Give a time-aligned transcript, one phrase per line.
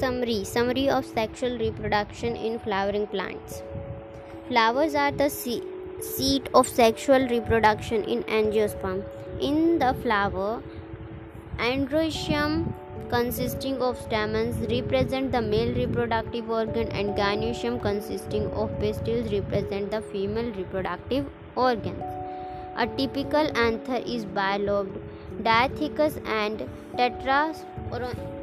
[0.00, 3.62] Summary Summary of sexual reproduction in flowering plants.
[4.48, 5.62] Flowers are the se-
[6.00, 9.02] seat of sexual reproduction in angiosperm.
[9.48, 10.62] In the flower,
[11.58, 12.72] androecium
[13.10, 20.00] consisting of stamens represent the male reproductive organ and gynoecium consisting of pistils represent the
[20.00, 21.26] female reproductive
[21.56, 22.02] organs.
[22.76, 25.00] A typical anther is bilobed,
[25.42, 28.39] diathecous and tetrasporan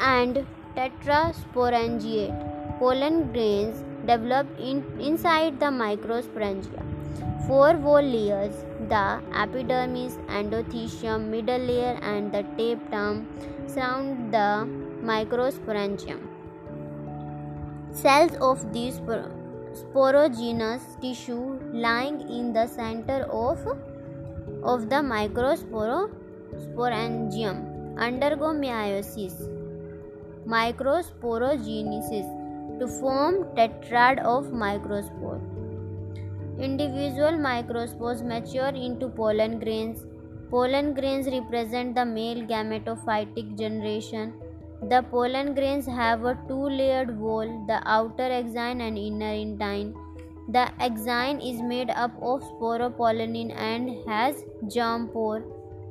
[0.00, 0.46] and
[0.76, 2.78] tetrasporangiate.
[2.78, 6.82] Pollen grains develop in, inside the microsporangia.
[7.46, 13.26] Four wall layers the epidermis, endothecium, middle layer, and the tapetum
[13.66, 14.66] surround the
[15.04, 16.20] microsporangium.
[17.92, 19.00] Cells of this
[19.80, 23.58] sporogenous tissue lying in the center of,
[24.62, 29.59] of the microsporangium undergo meiosis
[30.52, 32.28] microsporogenesis
[32.78, 35.40] to form tetrad of microspore.
[36.58, 40.06] Individual microspores mature into pollen grains.
[40.50, 44.32] Pollen grains represent the male gametophytic generation.
[44.88, 49.94] The pollen grains have a two layered wall, the outer exine and inner intine.
[50.48, 55.42] The exine is made up of sporopollenin and has germ pore.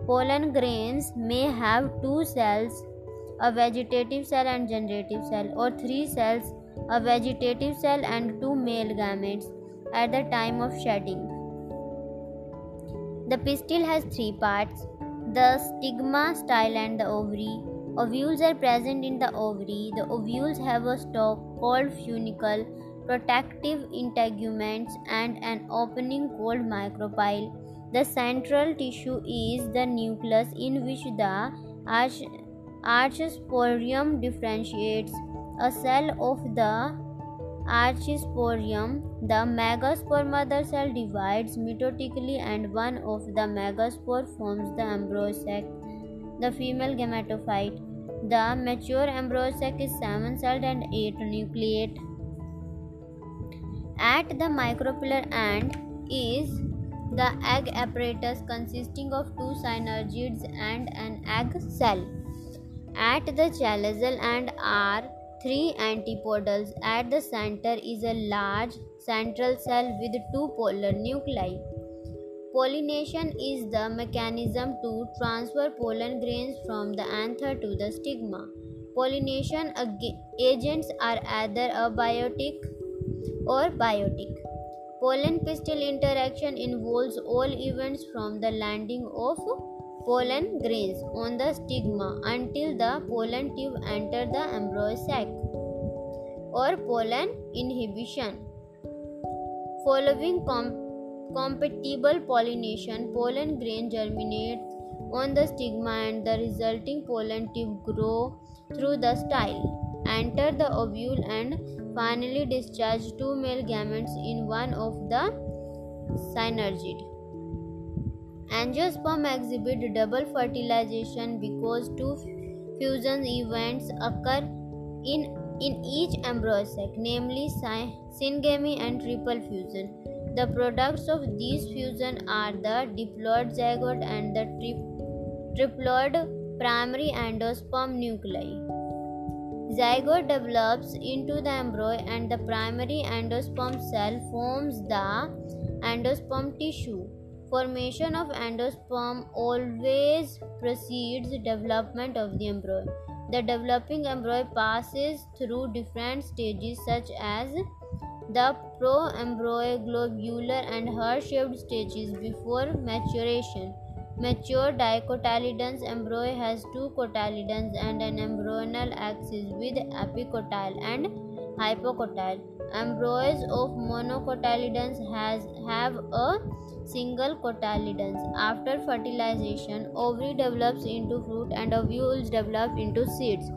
[0.06, 2.84] Pollen grains may have two cells
[3.42, 6.54] a vegetative cell and generative cell, or three cells,
[6.90, 9.45] a vegetative cell and two male gametes
[9.94, 11.28] at the time of shedding.
[13.30, 14.88] The pistil has three parts
[15.34, 17.62] the stigma, style, and the ovary.
[17.98, 19.92] Ovules are present in the ovary.
[19.95, 22.66] The ovules have a stalk called funicle,
[23.06, 27.54] protective integuments, and an opening called micropyle.
[27.94, 31.52] The central tissue is the nucellus in which the
[32.84, 35.12] Archesporium differentiates
[35.62, 36.95] a cell of the
[37.67, 39.02] archesporium.
[39.28, 45.66] The megaspore mother cell divides mitotically and one of the megaspore forms the embryo sac,
[46.39, 47.80] the female gametophyte.
[48.30, 51.98] The mature embryo sac is seven celled and eight nucleate.
[54.00, 55.78] At the micropylar end
[56.10, 56.50] is
[57.16, 62.08] the egg apparatus consisting of two synergids and an egg cell.
[62.95, 65.04] At the chalazal end are
[65.42, 66.72] three antipodals.
[66.83, 71.58] At the center is a large central cell with two polar nuclei.
[72.54, 78.48] Pollination is the mechanism to transfer pollen grains from the anther to the stigma.
[78.95, 79.71] Pollination
[80.39, 82.58] agents are either abiotic
[83.45, 84.36] or biotic.
[85.00, 89.38] Pollen pistil interaction involves all events from the landing of
[90.09, 95.27] pollen grains on the stigma until the pollen tube enter the embryo sac
[96.61, 98.39] or pollen inhibition.
[99.83, 100.71] Following com-
[101.36, 104.73] compatible pollination, pollen grain germinates
[105.20, 108.36] on the stigma and the resulting pollen tube grow
[108.73, 109.61] through the style,
[110.08, 111.55] enter the ovule and
[111.93, 115.23] finally discharge two male gametes in one of the
[116.33, 117.19] synergid.
[118.52, 122.17] Angiosperm exhibit double fertilization because two
[122.80, 124.42] fusion events occur
[125.05, 127.49] in, in each embryo sac, namely
[128.19, 129.94] syngamy and triple fusion.
[130.36, 137.95] The products of these fusion are the diploid zygote and the tri- triploid primary endosperm
[137.95, 138.50] nuclei.
[139.77, 145.30] Zygote develops into the embryo and the primary endosperm cell forms the
[145.83, 147.07] endosperm tissue.
[147.50, 152.86] Formation of endosperm always precedes development of the embryo.
[153.31, 157.51] The developing embryo passes through different stages such as
[158.33, 163.74] the pro-embryo globular and heart-shaped stages before maturation.
[164.19, 171.07] Mature dicotyledonous embryo has two cotyledons and an embryonal axis with epicotyle and
[171.59, 172.39] hypocotyle.
[172.73, 176.39] Embryos of monocotyledons has have a
[176.85, 178.21] single cotyledons.
[178.38, 183.50] After fertilization, ovary develops into fruit and ovules develop into seeds.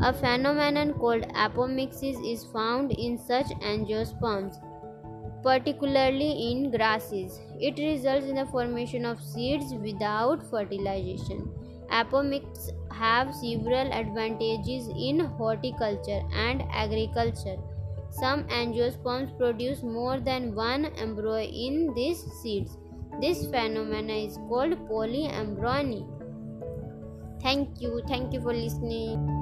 [0.00, 4.58] A phenomenon called apomixis is found in such angiosperms,
[5.42, 7.40] particularly in grasses.
[7.60, 11.50] It results in the formation of seeds without fertilization.
[11.90, 17.56] Apomixes have several advantages in horticulture and agriculture.
[18.10, 22.76] Some angiosperms produce more than one embryo in these seeds.
[23.20, 26.06] This phenomenon is called polyembryony.
[27.40, 28.02] Thank you.
[28.08, 29.37] Thank you for listening.